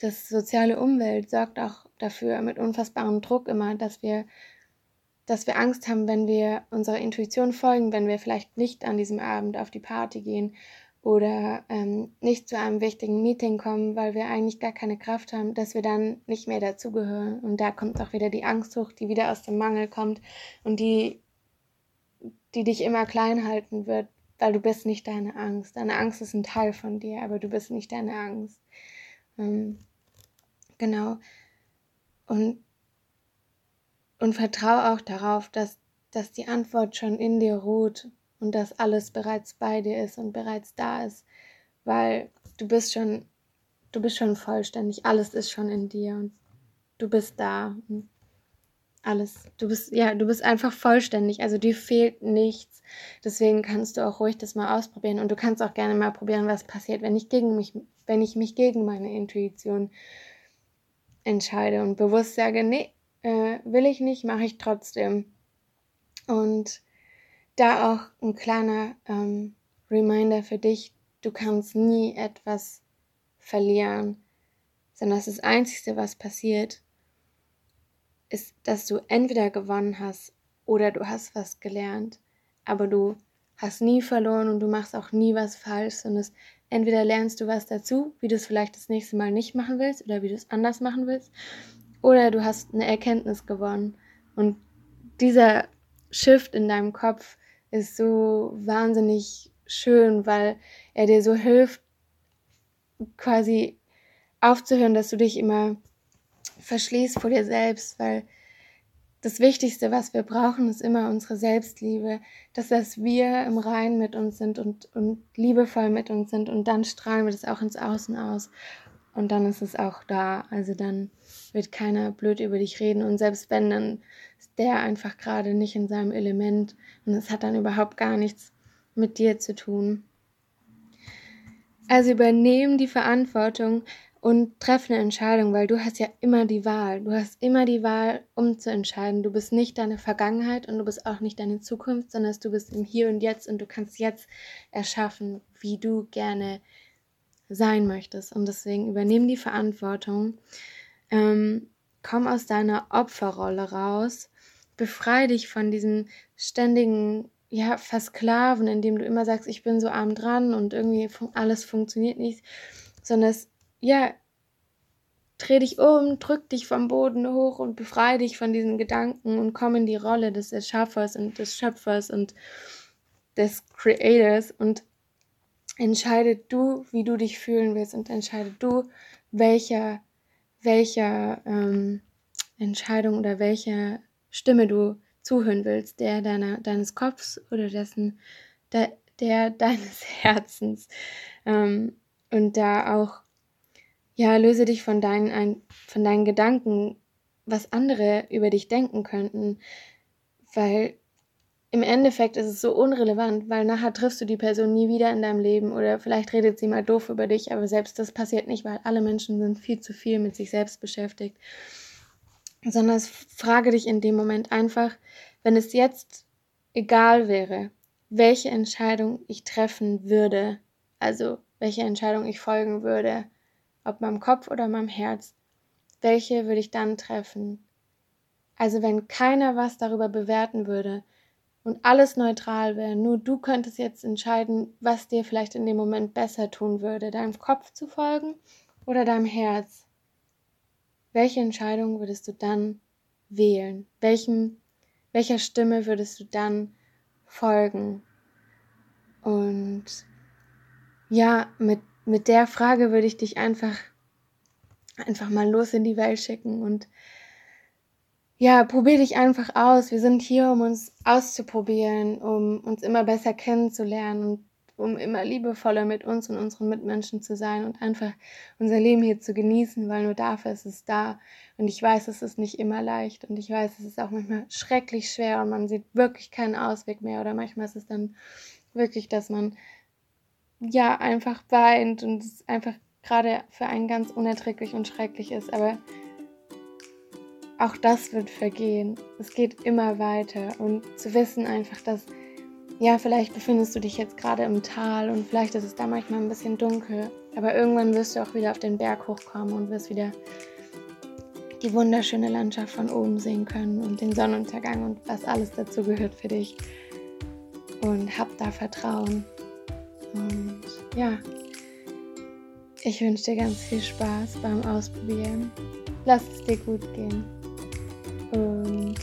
das 0.00 0.28
soziale 0.28 0.78
Umwelt 0.78 1.30
sorgt 1.30 1.58
auch 1.58 1.86
dafür 1.98 2.40
mit 2.42 2.58
unfassbarem 2.58 3.20
Druck 3.20 3.48
immer, 3.48 3.74
dass 3.74 4.02
wir, 4.02 4.24
dass 5.26 5.46
wir 5.46 5.58
Angst 5.58 5.88
haben, 5.88 6.08
wenn 6.08 6.26
wir 6.26 6.62
unserer 6.70 6.98
Intuition 6.98 7.52
folgen, 7.52 7.92
wenn 7.92 8.08
wir 8.08 8.18
vielleicht 8.18 8.56
nicht 8.56 8.84
an 8.84 8.96
diesem 8.96 9.18
Abend 9.18 9.56
auf 9.56 9.70
die 9.70 9.80
Party 9.80 10.20
gehen 10.20 10.54
oder 11.02 11.64
ähm, 11.68 12.12
nicht 12.20 12.48
zu 12.48 12.58
einem 12.58 12.80
wichtigen 12.80 13.22
Meeting 13.22 13.58
kommen, 13.58 13.94
weil 13.94 14.14
wir 14.14 14.26
eigentlich 14.26 14.58
gar 14.58 14.72
keine 14.72 14.98
Kraft 14.98 15.32
haben, 15.32 15.54
dass 15.54 15.74
wir 15.74 15.82
dann 15.82 16.20
nicht 16.26 16.48
mehr 16.48 16.60
dazugehören. 16.60 17.40
Und 17.40 17.58
da 17.58 17.70
kommt 17.70 18.00
auch 18.00 18.12
wieder 18.12 18.30
die 18.30 18.44
Angst 18.44 18.76
hoch, 18.76 18.92
die 18.92 19.08
wieder 19.08 19.30
aus 19.30 19.42
dem 19.42 19.58
Mangel 19.58 19.88
kommt 19.88 20.20
und 20.64 20.80
die, 20.80 21.20
die 22.54 22.64
dich 22.64 22.82
immer 22.82 23.06
klein 23.06 23.46
halten 23.46 23.86
wird, 23.86 24.08
weil 24.38 24.52
du 24.52 24.60
bist 24.60 24.86
nicht 24.86 25.06
deine 25.06 25.36
Angst. 25.36 25.76
Deine 25.76 25.96
Angst 25.96 26.20
ist 26.20 26.34
ein 26.34 26.42
Teil 26.42 26.72
von 26.72 26.98
dir, 26.98 27.22
aber 27.22 27.38
du 27.38 27.48
bist 27.48 27.70
nicht 27.70 27.92
deine 27.92 28.14
Angst. 28.14 28.60
Ähm, 29.38 29.78
genau. 30.78 31.18
Und, 32.26 32.64
und 34.18 34.34
vertraue 34.34 34.92
auch 34.92 35.00
darauf, 35.00 35.48
dass, 35.48 35.78
dass 36.10 36.32
die 36.32 36.48
Antwort 36.48 36.96
schon 36.96 37.18
in 37.18 37.38
dir 37.38 37.54
ruht 37.56 38.10
und 38.40 38.54
dass 38.54 38.78
alles 38.78 39.10
bereits 39.10 39.54
bei 39.54 39.80
dir 39.80 40.02
ist 40.02 40.18
und 40.18 40.32
bereits 40.32 40.74
da 40.74 41.04
ist, 41.04 41.24
weil 41.84 42.30
du 42.58 42.68
bist 42.68 42.92
schon, 42.92 43.24
du 43.92 44.00
bist 44.00 44.16
schon 44.16 44.36
vollständig, 44.36 45.06
alles 45.06 45.34
ist 45.34 45.50
schon 45.50 45.68
in 45.68 45.88
dir 45.88 46.16
und 46.16 46.32
du 46.98 47.08
bist 47.08 47.38
da. 47.40 47.74
Alles. 49.02 49.44
Du 49.58 49.68
bist, 49.68 49.92
ja, 49.92 50.14
du 50.14 50.26
bist 50.26 50.42
einfach 50.42 50.72
vollständig. 50.72 51.40
Also 51.40 51.56
dir 51.56 51.74
fehlt 51.74 52.20
nichts. 52.22 52.82
Deswegen 53.24 53.62
kannst 53.62 53.96
du 53.96 54.06
auch 54.06 54.20
ruhig 54.20 54.36
das 54.36 54.54
mal 54.54 54.76
ausprobieren. 54.76 55.20
Und 55.20 55.30
du 55.30 55.36
kannst 55.36 55.62
auch 55.62 55.72
gerne 55.72 55.94
mal 55.94 56.10
probieren, 56.10 56.48
was 56.48 56.64
passiert, 56.64 57.00
wenn 57.00 57.16
ich 57.16 57.28
gegen 57.28 57.56
mich, 57.56 57.72
wenn 58.06 58.20
ich 58.20 58.36
mich 58.36 58.54
gegen 58.54 58.84
meine 58.84 59.14
Intuition 59.14 59.90
entscheide 61.24 61.82
und 61.82 61.96
bewusst 61.96 62.34
sage, 62.34 62.64
nee, 62.64 62.92
äh, 63.22 63.60
will 63.64 63.86
ich 63.86 64.00
nicht, 64.00 64.24
mache 64.24 64.44
ich 64.44 64.58
trotzdem. 64.58 65.32
Und 66.26 66.82
da 67.58 67.92
auch 67.92 68.00
ein 68.22 68.34
kleiner 68.34 68.94
ähm, 69.06 69.54
Reminder 69.90 70.42
für 70.42 70.58
dich, 70.58 70.94
du 71.22 71.32
kannst 71.32 71.74
nie 71.74 72.14
etwas 72.16 72.82
verlieren, 73.38 74.22
sondern 74.94 75.22
das 75.24 75.40
Einzige, 75.40 75.96
was 75.96 76.16
passiert, 76.16 76.82
ist, 78.28 78.54
dass 78.62 78.86
du 78.86 78.98
entweder 79.08 79.50
gewonnen 79.50 79.98
hast 79.98 80.34
oder 80.66 80.90
du 80.90 81.08
hast 81.08 81.34
was 81.34 81.60
gelernt, 81.60 82.20
aber 82.64 82.86
du 82.86 83.16
hast 83.56 83.80
nie 83.80 84.02
verloren 84.02 84.48
und 84.48 84.60
du 84.60 84.68
machst 84.68 84.94
auch 84.94 85.12
nie 85.12 85.34
was 85.34 85.56
falsch, 85.56 85.94
sondern 85.94 86.26
entweder 86.70 87.04
lernst 87.04 87.40
du 87.40 87.46
was 87.46 87.66
dazu, 87.66 88.14
wie 88.20 88.28
du 88.28 88.36
es 88.36 88.46
vielleicht 88.46 88.76
das 88.76 88.88
nächste 88.88 89.16
Mal 89.16 89.32
nicht 89.32 89.54
machen 89.54 89.78
willst 89.78 90.04
oder 90.04 90.22
wie 90.22 90.28
du 90.28 90.34
es 90.34 90.50
anders 90.50 90.80
machen 90.80 91.06
willst, 91.06 91.32
oder 92.02 92.30
du 92.30 92.44
hast 92.44 92.72
eine 92.72 92.86
Erkenntnis 92.86 93.46
gewonnen. 93.46 93.96
Und 94.36 94.58
dieser 95.20 95.66
Shift 96.10 96.54
in 96.54 96.68
deinem 96.68 96.92
Kopf 96.92 97.36
ist 97.70 97.96
so 97.96 98.56
wahnsinnig 98.64 99.50
schön, 99.66 100.26
weil 100.26 100.56
er 100.94 101.06
dir 101.06 101.22
so 101.22 101.34
hilft, 101.34 101.82
quasi 103.16 103.78
aufzuhören, 104.40 104.94
dass 104.94 105.10
du 105.10 105.16
dich 105.16 105.36
immer 105.36 105.76
verschließt 106.60 107.20
vor 107.20 107.30
dir 107.30 107.44
selbst, 107.44 107.98
weil 107.98 108.24
das 109.20 109.40
Wichtigste, 109.40 109.90
was 109.90 110.14
wir 110.14 110.22
brauchen, 110.22 110.68
ist 110.68 110.80
immer 110.80 111.10
unsere 111.10 111.36
Selbstliebe, 111.36 112.20
dass 112.54 112.68
das 112.68 113.02
wir 113.02 113.44
im 113.44 113.58
Rein 113.58 113.98
mit 113.98 114.14
uns 114.14 114.38
sind 114.38 114.58
und, 114.58 114.88
und 114.94 115.22
liebevoll 115.34 115.90
mit 115.90 116.08
uns 116.10 116.30
sind 116.30 116.48
und 116.48 116.68
dann 116.68 116.84
strahlen 116.84 117.26
wir 117.26 117.32
das 117.32 117.44
auch 117.44 117.60
ins 117.60 117.76
Außen 117.76 118.16
aus 118.16 118.50
und 119.18 119.32
dann 119.32 119.46
ist 119.46 119.62
es 119.62 119.74
auch 119.74 120.04
da. 120.04 120.44
Also 120.50 120.74
dann 120.74 121.10
wird 121.52 121.72
keiner 121.72 122.12
blöd 122.12 122.38
über 122.38 122.56
dich 122.58 122.78
reden 122.78 123.02
und 123.02 123.18
selbst 123.18 123.50
wenn, 123.50 123.68
dann 123.68 124.02
ist 124.38 124.52
der 124.58 124.78
einfach 124.78 125.18
gerade 125.18 125.54
nicht 125.54 125.74
in 125.74 125.88
seinem 125.88 126.12
Element 126.12 126.76
und 127.04 127.14
es 127.14 127.28
hat 127.28 127.42
dann 127.42 127.56
überhaupt 127.56 127.96
gar 127.96 128.16
nichts 128.16 128.52
mit 128.94 129.18
dir 129.18 129.40
zu 129.40 129.56
tun. 129.56 130.04
Also 131.88 132.12
übernehmen 132.12 132.78
die 132.78 132.86
Verantwortung 132.86 133.82
und 134.20 134.60
treff 134.60 134.88
eine 134.88 135.00
Entscheidung, 135.00 135.52
weil 135.52 135.66
du 135.66 135.84
hast 135.84 135.98
ja 135.98 136.06
immer 136.20 136.44
die 136.44 136.64
Wahl. 136.64 137.00
Du 137.00 137.10
hast 137.10 137.42
immer 137.42 137.64
die 137.64 137.82
Wahl, 137.82 138.22
um 138.36 138.60
zu 138.60 138.70
entscheiden. 138.70 139.24
Du 139.24 139.32
bist 139.32 139.52
nicht 139.52 139.78
deine 139.78 139.98
Vergangenheit 139.98 140.68
und 140.68 140.78
du 140.78 140.84
bist 140.84 141.06
auch 141.06 141.18
nicht 141.18 141.40
deine 141.40 141.58
Zukunft, 141.58 142.12
sondern 142.12 142.36
du 142.40 142.52
bist 142.52 142.72
im 142.72 142.84
Hier 142.84 143.08
und 143.08 143.20
Jetzt 143.20 143.48
und 143.48 143.58
du 143.58 143.66
kannst 143.66 143.98
jetzt 143.98 144.28
erschaffen, 144.70 145.40
wie 145.60 145.78
du 145.78 146.06
gerne 146.12 146.60
sein 147.48 147.86
möchtest. 147.86 148.34
Und 148.34 148.46
deswegen 148.46 148.90
übernimm 148.90 149.28
die 149.28 149.36
Verantwortung. 149.36 150.38
Ähm, 151.10 151.70
komm 152.02 152.26
aus 152.26 152.46
deiner 152.46 152.86
Opferrolle 152.90 153.70
raus. 153.70 154.30
Befreie 154.76 155.28
dich 155.28 155.48
von 155.48 155.70
diesem 155.70 156.06
ständigen 156.36 157.30
ja, 157.50 157.78
Versklaven, 157.78 158.66
indem 158.66 158.98
du 158.98 159.04
immer 159.04 159.24
sagst, 159.24 159.48
ich 159.48 159.62
bin 159.62 159.80
so 159.80 159.88
arm 159.88 160.14
dran 160.14 160.54
und 160.54 160.74
irgendwie 160.74 161.08
alles 161.34 161.64
funktioniert 161.64 162.18
nicht, 162.18 162.44
sondern 163.02 163.30
es 163.30 163.48
ja, 163.80 164.12
dreh 165.38 165.60
dich 165.60 165.78
um, 165.78 166.18
drück 166.18 166.48
dich 166.50 166.66
vom 166.66 166.88
Boden 166.88 167.32
hoch 167.32 167.58
und 167.58 167.76
befreie 167.76 168.18
dich 168.18 168.36
von 168.36 168.52
diesen 168.52 168.76
Gedanken 168.76 169.38
und 169.38 169.52
komm 169.52 169.76
in 169.76 169.86
die 169.86 169.96
Rolle 169.96 170.32
des 170.32 170.52
Erschaffers 170.52 171.16
und 171.16 171.38
des 171.38 171.56
Schöpfers 171.56 172.10
und 172.10 172.34
des 173.36 173.64
Creators 173.68 174.50
und 174.50 174.82
entscheide 175.78 176.36
du, 176.36 176.84
wie 176.90 177.04
du 177.04 177.16
dich 177.16 177.38
fühlen 177.38 177.74
willst 177.74 177.94
und 177.94 178.10
entscheide 178.10 178.54
du, 178.58 178.84
welcher, 179.30 180.02
welcher 180.60 181.40
ähm, 181.46 182.02
Entscheidung 182.58 183.18
oder 183.18 183.38
welcher 183.38 184.00
Stimme 184.30 184.66
du 184.66 185.00
zuhören 185.22 185.64
willst, 185.64 186.00
der 186.00 186.20
deiner, 186.20 186.58
deines 186.58 186.94
Kopfs 186.94 187.40
oder 187.50 187.70
dessen, 187.70 188.18
der, 188.72 188.92
der 189.20 189.50
deines 189.58 190.04
Herzens. 190.04 190.88
Ähm, 191.46 191.96
und 192.30 192.56
da 192.56 192.96
auch 192.96 193.22
ja, 194.18 194.36
löse 194.36 194.64
dich 194.64 194.82
von 194.82 195.00
deinen, 195.00 195.62
von 195.70 196.02
deinen 196.02 196.24
Gedanken, 196.24 196.96
was 197.46 197.72
andere 197.72 198.26
über 198.30 198.50
dich 198.50 198.66
denken 198.66 199.04
könnten, 199.04 199.60
weil 200.54 200.97
im 201.70 201.82
Endeffekt 201.82 202.36
ist 202.38 202.46
es 202.46 202.60
so 202.62 202.74
unrelevant, 202.74 203.50
weil 203.50 203.64
nachher 203.64 203.92
triffst 203.92 204.20
du 204.20 204.24
die 204.24 204.38
Person 204.38 204.72
nie 204.72 204.88
wieder 204.88 205.10
in 205.10 205.20
deinem 205.20 205.40
Leben 205.40 205.72
oder 205.72 205.98
vielleicht 205.98 206.32
redet 206.32 206.58
sie 206.58 206.66
mal 206.66 206.82
doof 206.82 207.10
über 207.10 207.26
dich, 207.26 207.52
aber 207.52 207.68
selbst 207.68 207.98
das 207.98 208.12
passiert 208.12 208.46
nicht, 208.46 208.64
weil 208.64 208.80
alle 208.84 209.02
Menschen 209.02 209.38
sind 209.38 209.58
viel 209.58 209.80
zu 209.80 209.92
viel 209.92 210.18
mit 210.18 210.34
sich 210.34 210.50
selbst 210.50 210.80
beschäftigt. 210.80 211.36
Sondern 212.64 212.98
frage 213.00 213.70
dich 213.70 213.86
in 213.86 214.00
dem 214.00 214.16
Moment 214.16 214.50
einfach, 214.50 214.96
wenn 215.42 215.56
es 215.56 215.74
jetzt 215.74 216.24
egal 216.72 217.28
wäre, 217.28 217.70
welche 218.08 218.48
Entscheidung 218.48 219.20
ich 219.26 219.44
treffen 219.44 220.08
würde, 220.08 220.58
also 220.98 221.38
welche 221.58 221.82
Entscheidung 221.82 222.24
ich 222.26 222.40
folgen 222.40 222.82
würde, 222.82 223.26
ob 223.84 224.00
meinem 224.00 224.20
Kopf 224.20 224.48
oder 224.48 224.68
meinem 224.68 224.88
Herz, 224.88 225.34
welche 226.00 226.46
würde 226.46 226.60
ich 226.60 226.70
dann 226.70 226.96
treffen? 226.96 227.62
Also 228.56 228.80
wenn 228.80 229.06
keiner 229.06 229.54
was 229.54 229.76
darüber 229.76 230.08
bewerten 230.08 230.66
würde 230.66 231.04
und 231.64 231.84
alles 231.84 232.16
neutral 232.16 232.76
wäre, 232.76 232.96
nur 232.96 233.18
du 233.18 233.38
könntest 233.38 233.78
jetzt 233.78 234.04
entscheiden, 234.04 234.74
was 234.80 235.08
dir 235.08 235.24
vielleicht 235.24 235.54
in 235.54 235.66
dem 235.66 235.76
Moment 235.76 236.14
besser 236.14 236.50
tun 236.50 236.80
würde, 236.80 237.10
deinem 237.10 237.38
Kopf 237.38 237.72
zu 237.72 237.86
folgen 237.86 238.34
oder 238.86 239.04
deinem 239.04 239.26
Herz. 239.26 239.86
Welche 241.12 241.40
Entscheidung 241.40 242.00
würdest 242.00 242.28
du 242.28 242.32
dann 242.32 242.80
wählen? 243.28 243.86
Welchem, 244.00 244.58
welcher 245.12 245.38
Stimme 245.38 245.86
würdest 245.86 246.20
du 246.20 246.24
dann 246.24 246.74
folgen? 247.26 248.02
Und 249.22 249.84
ja, 251.10 251.48
mit 251.58 251.80
mit 252.08 252.26
der 252.26 252.46
Frage 252.46 252.90
würde 252.90 253.06
ich 253.06 253.18
dich 253.18 253.36
einfach, 253.36 253.76
einfach 254.96 255.28
mal 255.28 255.48
los 255.48 255.74
in 255.74 255.84
die 255.84 255.98
Welt 255.98 256.18
schicken 256.18 256.62
und 256.62 256.88
ja, 258.38 258.64
probier 258.64 258.98
dich 258.98 259.16
einfach 259.16 259.50
aus. 259.54 259.90
Wir 259.90 260.00
sind 260.00 260.22
hier, 260.22 260.52
um 260.52 260.60
uns 260.60 260.92
auszuprobieren, 261.04 262.18
um 262.18 262.60
uns 262.60 262.82
immer 262.82 263.04
besser 263.04 263.34
kennenzulernen 263.34 264.22
und 264.22 264.48
um 264.76 264.96
immer 264.96 265.24
liebevoller 265.24 265.84
mit 265.84 266.04
uns 266.04 266.30
und 266.30 266.38
unseren 266.38 266.68
Mitmenschen 266.68 267.20
zu 267.20 267.34
sein 267.34 267.64
und 267.64 267.82
einfach 267.82 268.12
unser 268.60 268.78
Leben 268.78 269.02
hier 269.02 269.20
zu 269.20 269.34
genießen, 269.34 269.88
weil 269.88 270.04
nur 270.04 270.14
dafür 270.14 270.52
ist 270.52 270.66
es 270.66 270.84
da. 270.84 271.18
Und 271.56 271.66
ich 271.66 271.82
weiß, 271.82 272.06
es 272.06 272.22
ist 272.22 272.38
nicht 272.38 272.60
immer 272.60 272.80
leicht 272.80 273.24
und 273.24 273.36
ich 273.38 273.50
weiß, 273.50 273.80
es 273.80 273.84
ist 273.84 274.00
auch 274.00 274.10
manchmal 274.10 274.46
schrecklich 274.48 275.10
schwer 275.10 275.42
und 275.42 275.50
man 275.50 275.66
sieht 275.66 275.84
wirklich 275.92 276.30
keinen 276.30 276.54
Ausweg 276.54 277.02
mehr 277.02 277.20
oder 277.20 277.34
manchmal 277.34 277.66
ist 277.66 277.74
es 277.74 277.86
dann 277.86 278.14
wirklich, 278.72 279.08
dass 279.08 279.30
man 279.30 279.56
ja 280.60 280.96
einfach 281.00 281.42
weint 281.48 282.04
und 282.04 282.22
es 282.22 282.44
einfach 282.46 282.74
gerade 283.02 283.42
für 283.50 283.66
einen 283.66 283.88
ganz 283.88 284.10
unerträglich 284.12 284.74
und 284.74 284.86
schrecklich 284.86 285.32
ist. 285.32 285.52
Aber 285.52 285.78
auch 287.58 287.76
das 287.76 288.12
wird 288.12 288.30
vergehen. 288.30 288.94
Es 289.18 289.30
geht 289.30 289.62
immer 289.64 289.98
weiter 289.98 290.52
und 290.58 290.82
zu 290.98 291.12
wissen 291.14 291.46
einfach, 291.46 291.80
dass 291.80 292.06
ja, 292.80 292.96
vielleicht 292.98 293.34
befindest 293.34 293.74
du 293.74 293.80
dich 293.80 293.98
jetzt 293.98 294.16
gerade 294.16 294.44
im 294.44 294.62
Tal 294.62 295.10
und 295.10 295.26
vielleicht 295.26 295.56
ist 295.56 295.64
es 295.64 295.74
da 295.74 295.88
manchmal 295.88 296.20
ein 296.20 296.28
bisschen 296.28 296.56
dunkel, 296.56 297.10
aber 297.34 297.54
irgendwann 297.54 297.92
wirst 297.92 298.14
du 298.14 298.22
auch 298.22 298.34
wieder 298.34 298.52
auf 298.52 298.60
den 298.60 298.78
Berg 298.78 299.08
hochkommen 299.08 299.52
und 299.52 299.70
wirst 299.70 299.90
wieder 299.90 300.12
die 301.60 301.72
wunderschöne 301.72 302.28
Landschaft 302.28 302.70
von 302.70 302.88
oben 302.88 303.18
sehen 303.18 303.44
können 303.44 303.82
und 303.82 304.00
den 304.00 304.12
Sonnenuntergang 304.12 304.84
und 304.84 305.00
was 305.06 305.24
alles 305.24 305.50
dazu 305.50 305.82
gehört 305.82 306.14
für 306.14 306.28
dich. 306.28 306.56
Und 307.80 308.16
hab 308.16 308.28
da 308.38 308.50
Vertrauen. 308.50 309.24
Und 310.12 310.62
ja, 310.96 311.18
ich 312.82 313.00
wünsche 313.00 313.24
dir 313.24 313.36
ganz 313.36 313.56
viel 313.56 313.80
Spaß 313.80 314.36
beim 314.42 314.64
Ausprobieren. 314.64 315.50
Lass 316.04 316.22
es 316.32 316.44
dir 316.44 316.56
gut 316.58 316.92
gehen. 316.94 317.37
Und 318.32 318.96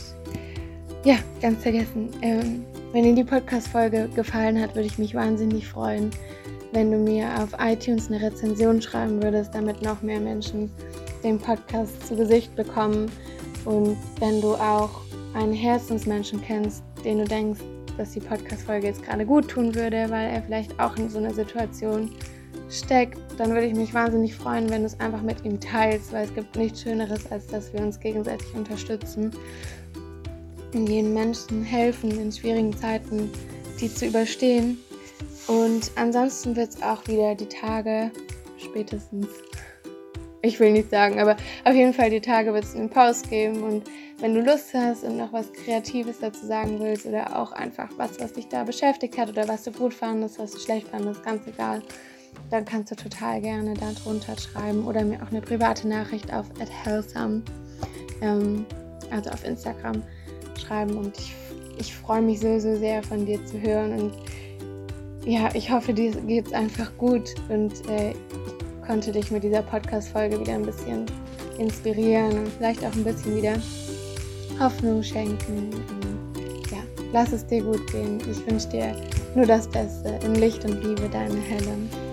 ja, 1.04 1.16
ganz 1.40 1.62
vergessen, 1.62 2.10
ähm, 2.22 2.64
Wenn 2.92 3.04
dir 3.04 3.14
die 3.14 3.24
Podcast-Folge 3.24 4.08
gefallen 4.14 4.60
hat, 4.60 4.74
würde 4.74 4.86
ich 4.86 4.96
mich 4.96 5.14
wahnsinnig 5.14 5.68
freuen, 5.68 6.10
wenn 6.72 6.90
du 6.90 6.96
mir 6.96 7.28
auf 7.42 7.50
iTunes 7.58 8.10
eine 8.10 8.22
Rezension 8.22 8.80
schreiben 8.80 9.22
würdest, 9.22 9.54
damit 9.54 9.82
noch 9.82 10.00
mehr 10.02 10.20
Menschen 10.20 10.70
den 11.22 11.38
Podcast 11.38 12.06
zu 12.06 12.16
Gesicht 12.16 12.54
bekommen. 12.56 13.10
Und 13.64 13.96
wenn 14.20 14.40
du 14.40 14.54
auch 14.54 15.02
einen 15.34 15.52
Herzensmenschen 15.52 16.40
kennst, 16.40 16.82
den 17.04 17.18
du 17.18 17.24
denkst, 17.24 17.60
dass 17.98 18.12
die 18.12 18.20
Podcast-Folge 18.20 18.86
jetzt 18.86 19.02
gerade 19.02 19.26
gut 19.26 19.48
tun 19.48 19.74
würde, 19.74 20.06
weil 20.08 20.30
er 20.30 20.42
vielleicht 20.42 20.78
auch 20.80 20.96
in 20.96 21.10
so 21.10 21.18
einer 21.18 21.34
Situation 21.34 22.10
steckt, 22.70 23.18
dann 23.38 23.50
würde 23.50 23.66
ich 23.66 23.74
mich 23.74 23.94
wahnsinnig 23.94 24.34
freuen, 24.34 24.68
wenn 24.70 24.80
du 24.80 24.86
es 24.86 24.98
einfach 25.00 25.22
mit 25.22 25.44
ihm 25.44 25.60
teilst, 25.60 26.12
weil 26.12 26.24
es 26.24 26.34
gibt 26.34 26.56
nichts 26.56 26.82
Schöneres, 26.82 27.30
als 27.30 27.46
dass 27.46 27.72
wir 27.72 27.80
uns 27.80 28.00
gegenseitig 28.00 28.52
unterstützen 28.54 29.32
und 30.74 30.88
jedem 30.88 31.14
Menschen 31.14 31.62
helfen 31.62 32.10
in 32.10 32.32
schwierigen 32.32 32.76
Zeiten, 32.76 33.30
die 33.80 33.92
zu 33.92 34.06
überstehen. 34.06 34.78
Und 35.46 35.92
ansonsten 35.96 36.56
wird 36.56 36.70
es 36.70 36.82
auch 36.82 37.06
wieder 37.06 37.34
die 37.34 37.48
Tage, 37.48 38.10
spätestens, 38.58 39.28
ich 40.42 40.58
will 40.58 40.72
nicht 40.72 40.90
sagen, 40.90 41.20
aber 41.20 41.36
auf 41.64 41.74
jeden 41.74 41.92
Fall 41.92 42.10
die 42.10 42.20
Tage 42.20 42.52
wird 42.52 42.64
es 42.64 42.74
einen 42.74 42.90
Post 42.90 43.30
geben. 43.30 43.62
Und 43.62 43.84
wenn 44.18 44.34
du 44.34 44.40
Lust 44.40 44.74
hast 44.74 45.04
und 45.04 45.16
noch 45.16 45.32
was 45.32 45.52
Kreatives 45.52 46.18
dazu 46.20 46.46
sagen 46.46 46.80
willst 46.80 47.06
oder 47.06 47.38
auch 47.38 47.52
einfach 47.52 47.90
was, 47.96 48.18
was 48.18 48.32
dich 48.32 48.48
da 48.48 48.64
beschäftigt 48.64 49.16
hat 49.18 49.28
oder 49.28 49.46
was 49.46 49.64
du 49.64 49.72
gut 49.72 49.94
fandest, 49.94 50.38
was 50.38 50.52
du 50.52 50.58
schlecht 50.58 50.88
fandest, 50.88 51.22
ganz 51.24 51.46
egal, 51.46 51.82
dann 52.50 52.64
kannst 52.64 52.92
du 52.92 52.96
total 52.96 53.40
gerne 53.40 53.74
da 53.74 53.92
drunter 53.92 54.36
schreiben 54.38 54.84
oder 54.86 55.04
mir 55.04 55.22
auch 55.22 55.30
eine 55.30 55.40
private 55.40 55.88
Nachricht 55.88 56.32
auf 56.32 56.46
@healthsome, 56.84 57.42
ähm, 58.20 58.64
also 59.10 59.30
auf 59.30 59.44
Instagram 59.44 60.02
schreiben 60.58 60.96
und 60.96 61.16
ich, 61.18 61.34
ich 61.78 61.94
freue 61.94 62.22
mich 62.22 62.40
so, 62.40 62.58
so 62.58 62.76
sehr 62.76 63.02
von 63.02 63.26
dir 63.26 63.44
zu 63.46 63.60
hören 63.60 64.00
und 64.00 64.12
ja, 65.24 65.48
ich 65.54 65.70
hoffe, 65.70 65.92
dir 65.92 66.12
geht 66.12 66.46
es 66.46 66.52
einfach 66.52 66.96
gut 66.98 67.34
und 67.48 67.72
äh, 67.88 68.10
ich 68.10 68.86
konnte 68.86 69.10
dich 69.10 69.32
mit 69.32 69.42
dieser 69.42 69.62
Podcast-Folge 69.62 70.38
wieder 70.38 70.54
ein 70.54 70.62
bisschen 70.62 71.04
inspirieren 71.58 72.38
und 72.38 72.48
vielleicht 72.48 72.84
auch 72.84 72.92
ein 72.92 73.02
bisschen 73.02 73.36
wieder 73.36 73.54
Hoffnung 74.60 75.02
schenken. 75.02 75.70
Und, 75.72 76.70
ja, 76.70 76.78
lass 77.12 77.32
es 77.32 77.46
dir 77.46 77.62
gut 77.62 77.84
gehen. 77.90 78.20
Ich 78.30 78.46
wünsche 78.46 78.68
dir 78.68 78.94
nur 79.34 79.46
das 79.46 79.68
Beste. 79.68 80.18
In 80.24 80.36
Licht 80.36 80.64
und 80.64 80.82
Liebe, 80.82 81.08
deine 81.10 81.40
Helen. 81.40 82.05